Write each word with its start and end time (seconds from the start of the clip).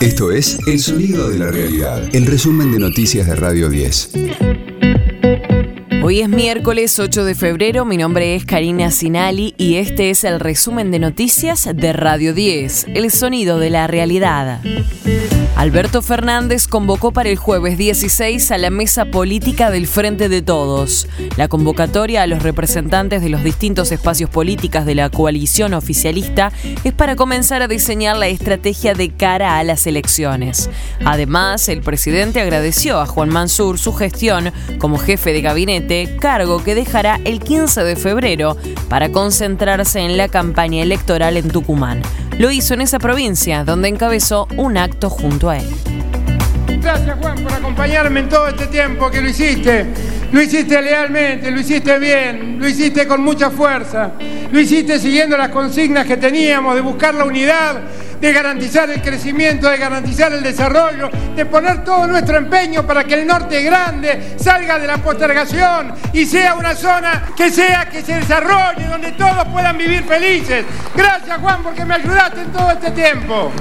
Esto 0.00 0.32
es 0.32 0.58
El 0.66 0.78
Sonido 0.78 1.28
de 1.28 1.38
la 1.38 1.50
Realidad, 1.50 2.02
el 2.14 2.24
resumen 2.24 2.72
de 2.72 2.78
noticias 2.78 3.26
de 3.26 3.36
Radio 3.36 3.68
10. 3.68 4.12
Hoy 6.02 6.20
es 6.20 6.28
miércoles 6.30 6.98
8 6.98 7.22
de 7.22 7.34
febrero, 7.34 7.84
mi 7.84 7.98
nombre 7.98 8.34
es 8.34 8.46
Karina 8.46 8.90
Sinali 8.90 9.54
y 9.58 9.74
este 9.74 10.08
es 10.08 10.24
el 10.24 10.40
resumen 10.40 10.90
de 10.90 11.00
noticias 11.00 11.68
de 11.74 11.92
Radio 11.92 12.32
10, 12.32 12.86
El 12.94 13.10
Sonido 13.10 13.58
de 13.58 13.68
la 13.68 13.88
Realidad. 13.88 14.62
Alberto 15.60 16.00
Fernández 16.00 16.66
convocó 16.66 17.12
para 17.12 17.28
el 17.28 17.36
jueves 17.36 17.76
16 17.76 18.50
a 18.50 18.56
la 18.56 18.70
mesa 18.70 19.04
política 19.04 19.70
del 19.70 19.86
Frente 19.86 20.30
de 20.30 20.40
Todos. 20.40 21.06
La 21.36 21.48
convocatoria 21.48 22.22
a 22.22 22.26
los 22.26 22.42
representantes 22.42 23.20
de 23.20 23.28
los 23.28 23.44
distintos 23.44 23.92
espacios 23.92 24.30
políticos 24.30 24.86
de 24.86 24.94
la 24.94 25.10
coalición 25.10 25.74
oficialista 25.74 26.50
es 26.82 26.94
para 26.94 27.14
comenzar 27.14 27.60
a 27.60 27.68
diseñar 27.68 28.16
la 28.16 28.28
estrategia 28.28 28.94
de 28.94 29.10
cara 29.10 29.58
a 29.58 29.62
las 29.62 29.86
elecciones. 29.86 30.70
Además, 31.04 31.68
el 31.68 31.82
presidente 31.82 32.40
agradeció 32.40 32.98
a 32.98 33.04
Juan 33.04 33.28
Mansur 33.28 33.78
su 33.78 33.92
gestión 33.92 34.54
como 34.78 34.96
jefe 34.96 35.34
de 35.34 35.42
gabinete, 35.42 36.16
cargo 36.22 36.64
que 36.64 36.74
dejará 36.74 37.20
el 37.26 37.40
15 37.40 37.84
de 37.84 37.96
febrero 37.96 38.56
para 38.88 39.12
concentrarse 39.12 40.00
en 40.00 40.16
la 40.16 40.28
campaña 40.28 40.82
electoral 40.82 41.36
en 41.36 41.50
Tucumán. 41.50 42.00
Lo 42.40 42.50
hizo 42.50 42.72
en 42.72 42.80
esa 42.80 42.98
provincia, 42.98 43.64
donde 43.64 43.88
encabezó 43.88 44.48
un 44.56 44.78
acto 44.78 45.10
junto 45.10 45.50
a 45.50 45.58
él. 45.58 45.68
Gracias 46.80 47.18
Juan 47.20 47.42
por 47.42 47.52
acompañarme 47.52 48.20
en 48.20 48.30
todo 48.30 48.48
este 48.48 48.66
tiempo 48.68 49.10
que 49.10 49.20
lo 49.20 49.28
hiciste. 49.28 49.84
Lo 50.32 50.40
hiciste 50.40 50.80
lealmente, 50.80 51.50
lo 51.50 51.60
hiciste 51.60 51.98
bien, 51.98 52.56
lo 52.58 52.66
hiciste 52.66 53.06
con 53.06 53.22
mucha 53.22 53.50
fuerza, 53.50 54.12
lo 54.50 54.58
hiciste 54.58 54.98
siguiendo 54.98 55.36
las 55.36 55.50
consignas 55.50 56.06
que 56.06 56.16
teníamos 56.16 56.74
de 56.76 56.80
buscar 56.80 57.14
la 57.14 57.26
unidad, 57.26 57.82
de 58.20 58.32
garantizar 58.32 58.90
el 58.90 59.00
crecimiento, 59.00 59.68
de 59.68 59.78
garantizar 59.78 60.32
el 60.32 60.42
desarrollo, 60.42 61.10
de 61.34 61.46
poner 61.46 61.82
todo 61.84 62.06
nuestro 62.06 62.36
empeño 62.36 62.86
para 62.86 63.04
que 63.04 63.14
el 63.14 63.26
norte 63.26 63.62
grande 63.62 64.36
salga 64.38 64.78
de 64.78 64.86
la 64.86 64.98
postergación 64.98 65.94
y 66.12 66.26
sea 66.26 66.54
una 66.54 66.74
zona 66.74 67.30
que 67.36 67.50
sea 67.50 67.88
que 67.88 68.02
se 68.02 68.16
desarrolle, 68.16 68.86
donde 68.86 69.12
todos 69.12 69.46
puedan 69.48 69.78
vivir 69.78 70.04
felices. 70.04 70.64
Gracias 70.94 71.38
Juan 71.38 71.62
porque 71.62 71.84
me 71.84 71.94
ayudaste 71.94 72.42
en 72.42 72.52
todo 72.52 72.70
este 72.70 72.90
tiempo. 72.90 73.52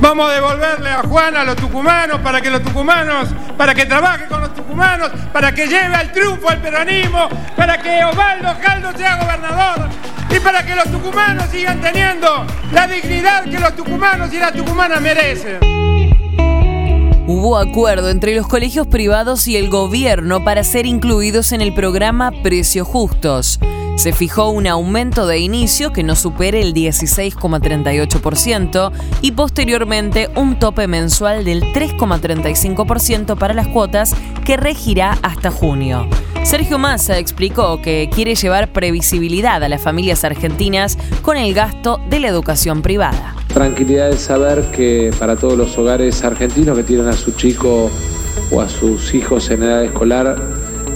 Vamos 0.00 0.30
a 0.30 0.34
devolverle 0.34 0.90
a 0.90 1.02
Juan 1.02 1.36
a 1.36 1.44
los 1.44 1.54
tucumanos 1.56 2.18
para 2.20 2.40
que 2.40 2.50
los 2.50 2.62
tucumanos, 2.62 3.28
para 3.56 3.72
que 3.72 3.86
trabaje 3.86 4.26
con 4.26 4.40
los 4.40 4.52
tucumanos, 4.52 5.12
para 5.32 5.52
que 5.52 5.68
lleve 5.68 5.94
al 5.94 6.10
triunfo 6.10 6.48
al 6.48 6.60
peronismo, 6.60 7.28
para 7.56 7.78
que 7.78 8.02
Osvaldo 8.04 8.56
Caldo 8.60 8.90
sea 8.96 9.16
gobernador 9.16 9.88
y 10.34 10.40
para 10.40 10.64
que 10.64 10.74
los 10.74 10.90
tucumanos 10.90 11.44
sigan 11.50 11.78
teniendo 11.80 12.46
la 12.72 12.86
dignidad 12.86 13.44
que 13.44 13.58
los 13.58 13.76
tucumanos 13.76 14.32
y 14.32 14.38
las 14.38 14.52
tucumanas 14.52 15.00
merecen. 15.00 15.58
Hubo 17.26 17.56
acuerdo 17.56 18.10
entre 18.10 18.34
los 18.34 18.48
colegios 18.48 18.86
privados 18.86 19.48
y 19.48 19.56
el 19.56 19.70
gobierno 19.70 20.44
para 20.44 20.64
ser 20.64 20.86
incluidos 20.86 21.52
en 21.52 21.60
el 21.60 21.74
programa 21.74 22.32
Precios 22.42 22.88
Justos. 22.88 23.60
Se 23.96 24.12
fijó 24.12 24.48
un 24.48 24.66
aumento 24.66 25.26
de 25.26 25.38
inicio 25.38 25.92
que 25.92 26.02
no 26.02 26.16
supere 26.16 26.62
el 26.62 26.74
16,38% 26.74 28.90
y 29.20 29.32
posteriormente 29.32 30.30
un 30.34 30.58
tope 30.58 30.86
mensual 30.88 31.44
del 31.44 31.62
3,35% 31.62 33.36
para 33.36 33.52
las 33.54 33.68
cuotas 33.68 34.14
que 34.44 34.56
regirá 34.56 35.18
hasta 35.22 35.50
junio. 35.50 36.08
Sergio 36.44 36.76
Massa 36.76 37.18
explicó 37.18 37.80
que 37.80 38.10
quiere 38.12 38.34
llevar 38.34 38.72
previsibilidad 38.72 39.62
a 39.62 39.68
las 39.68 39.80
familias 39.80 40.24
argentinas 40.24 40.98
con 41.22 41.36
el 41.36 41.54
gasto 41.54 42.00
de 42.10 42.18
la 42.18 42.28
educación 42.28 42.82
privada. 42.82 43.36
Tranquilidad 43.48 44.10
de 44.10 44.18
saber 44.18 44.62
que 44.72 45.12
para 45.18 45.36
todos 45.36 45.56
los 45.56 45.78
hogares 45.78 46.24
argentinos 46.24 46.76
que 46.76 46.82
tienen 46.82 47.06
a 47.06 47.12
su 47.12 47.32
chico 47.32 47.90
o 48.50 48.60
a 48.60 48.68
sus 48.68 49.14
hijos 49.14 49.50
en 49.50 49.62
edad 49.62 49.84
escolar, 49.84 50.36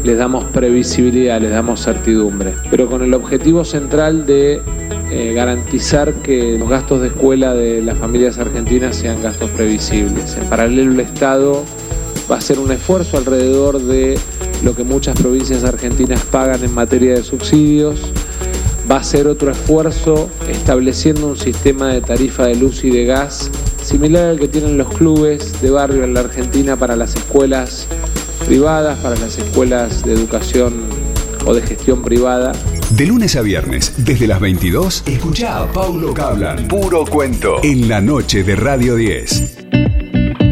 les 0.05 0.19
damos 0.19 0.45
previsibilidad, 0.47 1.41
les 1.41 1.53
damos 1.53 1.81
certidumbre, 1.81 2.53
pero 2.69 2.89
con 2.89 3.03
el 3.03 3.15
objetivo 3.15 3.65
central 3.65 4.27
de 4.27 4.61
eh, 5.11 5.33
garantizar 5.33 6.12
que 6.15 6.59
los 6.59 6.69
gastos 6.69 7.01
de 7.01 7.09
escuela 7.09 7.55
de 7.55 7.83
las 7.83 7.97
familias 7.99 8.39
argentinas 8.39 8.97
sean 8.97 9.23
gastos 9.23 9.49
previsibles. 9.51 10.37
En 10.37 10.49
paralelo 10.51 10.93
el 10.93 11.01
Estado 11.01 11.65
va 12.31 12.35
a 12.35 12.39
hacer 12.39 12.59
un 12.59 12.73
esfuerzo 12.73 13.17
alrededor 13.17 13.81
de 13.81 14.19
lo 14.66 14.75
que 14.75 14.82
muchas 14.82 15.16
provincias 15.16 15.62
argentinas 15.62 16.21
pagan 16.25 16.65
en 16.65 16.75
materia 16.75 17.15
de 17.15 17.22
subsidios. 17.22 18.00
Va 18.91 18.97
a 18.97 19.00
hacer 19.00 19.28
otro 19.28 19.53
esfuerzo 19.53 20.28
estableciendo 20.49 21.28
un 21.28 21.37
sistema 21.37 21.88
de 21.88 22.00
tarifa 22.00 22.47
de 22.47 22.56
luz 22.56 22.82
y 22.82 22.91
de 22.91 23.05
gas 23.05 23.49
similar 23.81 24.25
al 24.25 24.41
que 24.41 24.49
tienen 24.49 24.76
los 24.76 24.93
clubes 24.93 25.62
de 25.62 25.71
barrio 25.71 26.03
en 26.03 26.15
la 26.15 26.21
Argentina 26.21 26.76
para 26.76 26.97
las 26.97 27.15
escuelas 27.15 27.87
privadas, 28.44 28.99
para 28.99 29.15
las 29.15 29.38
escuelas 29.38 30.05
de 30.05 30.15
educación 30.15 30.75
o 31.44 31.55
de 31.55 31.62
gestión 31.62 32.03
privada. 32.03 32.53
De 32.91 33.06
lunes 33.06 33.37
a 33.37 33.43
viernes, 33.43 33.93
desde 33.99 34.26
las 34.26 34.41
22, 34.41 35.05
escucha 35.06 35.62
a 35.62 35.72
Paulo 35.72 36.12
Cablan. 36.12 36.66
Puro 36.66 37.05
cuento. 37.05 37.62
En 37.62 37.88
la 37.88 38.00
noche 38.00 38.43
de 38.43 38.56
Radio 38.56 38.97
10. 38.97 39.66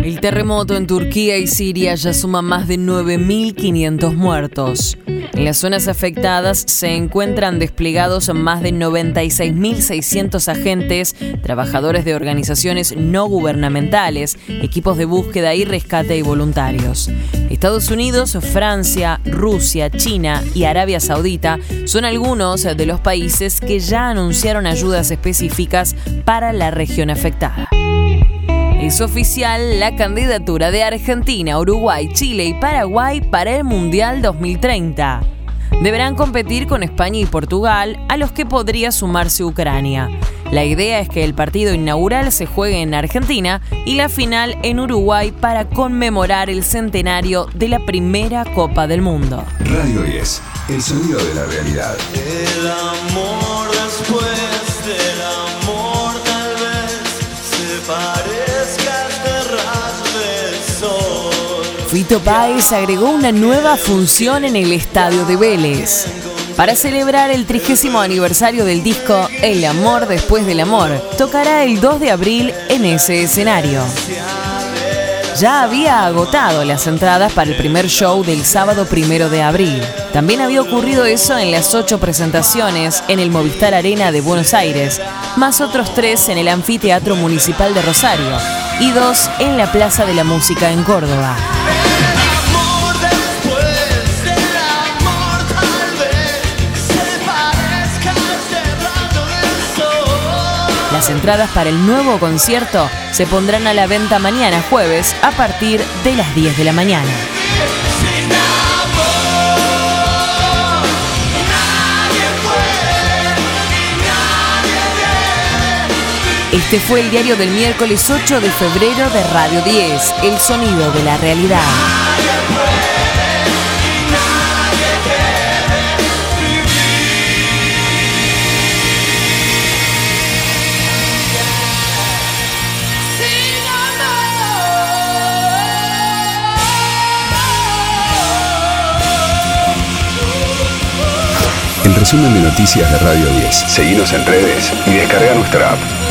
El 0.04 0.20
terremoto 0.20 0.76
en 0.76 0.86
Turquía 0.86 1.38
y 1.38 1.46
Siria 1.46 1.94
ya 1.94 2.12
suma 2.12 2.42
más 2.42 2.68
de 2.68 2.78
9.500 2.78 4.14
muertos. 4.14 4.98
En 5.06 5.46
las 5.46 5.56
zonas 5.56 5.88
afectadas 5.88 6.62
se 6.66 6.94
encuentran 6.94 7.58
desplegados 7.58 8.28
más 8.34 8.62
de 8.62 8.74
96.600 8.74 10.46
agentes, 10.48 11.16
trabajadores 11.42 12.04
de 12.04 12.14
organizaciones 12.14 12.94
no 12.98 13.24
gubernamentales, 13.28 14.36
equipos 14.46 14.98
de 14.98 15.06
búsqueda 15.06 15.54
y 15.54 15.64
rescate 15.64 16.18
y 16.18 16.22
voluntarios. 16.22 17.08
Estados 17.48 17.90
Unidos, 17.90 18.36
Francia, 18.52 19.22
Rusia, 19.24 19.88
China 19.88 20.44
y 20.54 20.64
Arabia 20.64 21.00
Saudita 21.00 21.58
son 21.86 22.04
algunos 22.04 22.64
de 22.64 22.86
los 22.86 23.00
países 23.00 23.58
que 23.58 23.80
ya 23.80 24.10
anunciaron 24.10 24.66
ayudas 24.66 25.10
específicas 25.10 25.96
para 26.26 26.52
la 26.52 26.70
región 26.70 27.08
afectada. 27.08 27.63
Es 28.84 29.00
oficial 29.00 29.80
la 29.80 29.96
candidatura 29.96 30.70
de 30.70 30.82
Argentina, 30.82 31.58
Uruguay, 31.58 32.10
Chile 32.12 32.44
y 32.44 32.52
Paraguay 32.52 33.22
para 33.22 33.56
el 33.56 33.64
Mundial 33.64 34.20
2030. 34.20 35.22
Deberán 35.82 36.14
competir 36.14 36.66
con 36.66 36.82
España 36.82 37.18
y 37.18 37.24
Portugal, 37.24 37.98
a 38.10 38.18
los 38.18 38.30
que 38.30 38.44
podría 38.44 38.92
sumarse 38.92 39.42
Ucrania. 39.42 40.10
La 40.52 40.64
idea 40.64 41.00
es 41.00 41.08
que 41.08 41.24
el 41.24 41.32
partido 41.32 41.72
inaugural 41.72 42.30
se 42.30 42.44
juegue 42.44 42.82
en 42.82 42.92
Argentina 42.92 43.62
y 43.86 43.94
la 43.94 44.10
final 44.10 44.58
en 44.62 44.78
Uruguay 44.78 45.32
para 45.32 45.66
conmemorar 45.66 46.50
el 46.50 46.62
centenario 46.62 47.46
de 47.54 47.68
la 47.68 47.78
primera 47.86 48.44
Copa 48.44 48.86
del 48.86 49.00
Mundo. 49.00 49.44
Radio 49.60 50.02
10, 50.02 50.42
el 50.68 50.82
sonido 50.82 51.24
de 51.24 51.34
la 51.34 51.46
realidad. 51.46 51.96
El 52.12 52.68
amor 52.68 53.43
Fito 62.14 62.24
Páez 62.24 62.70
agregó 62.70 63.10
una 63.10 63.32
nueva 63.32 63.76
función 63.76 64.44
en 64.44 64.54
el 64.54 64.70
estadio 64.70 65.24
de 65.24 65.34
Vélez. 65.36 66.06
Para 66.54 66.76
celebrar 66.76 67.32
el 67.32 67.44
trigésimo 67.44 68.00
aniversario 68.00 68.64
del 68.64 68.84
disco 68.84 69.28
El 69.42 69.64
amor 69.64 70.06
después 70.06 70.46
del 70.46 70.60
amor, 70.60 70.92
tocará 71.18 71.64
el 71.64 71.80
2 71.80 71.98
de 71.98 72.12
abril 72.12 72.54
en 72.68 72.84
ese 72.84 73.24
escenario. 73.24 73.82
Ya 75.40 75.64
había 75.64 76.06
agotado 76.06 76.64
las 76.64 76.86
entradas 76.86 77.32
para 77.32 77.50
el 77.50 77.56
primer 77.56 77.88
show 77.88 78.22
del 78.22 78.44
sábado 78.44 78.86
primero 78.86 79.28
de 79.28 79.42
abril. 79.42 79.82
También 80.12 80.40
había 80.40 80.62
ocurrido 80.62 81.06
eso 81.06 81.36
en 81.36 81.50
las 81.50 81.74
ocho 81.74 81.98
presentaciones 81.98 83.02
en 83.08 83.18
el 83.18 83.32
Movistar 83.32 83.74
Arena 83.74 84.12
de 84.12 84.20
Buenos 84.20 84.54
Aires, 84.54 85.00
más 85.36 85.60
otros 85.60 85.92
tres 85.96 86.28
en 86.28 86.38
el 86.38 86.46
Anfiteatro 86.46 87.16
Municipal 87.16 87.74
de 87.74 87.82
Rosario 87.82 88.38
y 88.78 88.92
dos 88.92 89.28
en 89.40 89.58
la 89.58 89.72
Plaza 89.72 90.06
de 90.06 90.14
la 90.14 90.22
Música 90.22 90.70
en 90.70 90.84
Córdoba. 90.84 91.36
Las 101.04 101.10
entradas 101.10 101.50
para 101.50 101.68
el 101.68 101.86
nuevo 101.86 102.18
concierto 102.18 102.88
se 103.12 103.26
pondrán 103.26 103.66
a 103.66 103.74
la 103.74 103.86
venta 103.86 104.18
mañana 104.18 104.64
jueves 104.70 105.14
a 105.20 105.32
partir 105.32 105.84
de 106.02 106.16
las 106.16 106.34
10 106.34 106.56
de 106.56 106.64
la 106.64 106.72
mañana. 106.72 107.10
Este 116.52 116.80
fue 116.80 117.00
el 117.00 117.10
diario 117.10 117.36
del 117.36 117.50
miércoles 117.50 118.08
8 118.08 118.40
de 118.40 118.50
febrero 118.50 119.10
de 119.10 119.24
Radio 119.24 119.60
10, 119.60 120.14
El 120.22 120.38
Sonido 120.38 120.90
de 120.90 121.02
la 121.02 121.18
Realidad. 121.18 121.60
Resumen 142.14 142.34
de 142.34 142.48
noticias 142.48 142.92
de 142.92 142.98
Radio 142.98 143.26
10. 143.40 143.54
Seguimos 143.66 144.12
en 144.12 144.24
redes 144.24 144.72
y 144.86 144.94
descarga 144.94 145.34
nuestra 145.34 145.72
app. 145.72 146.03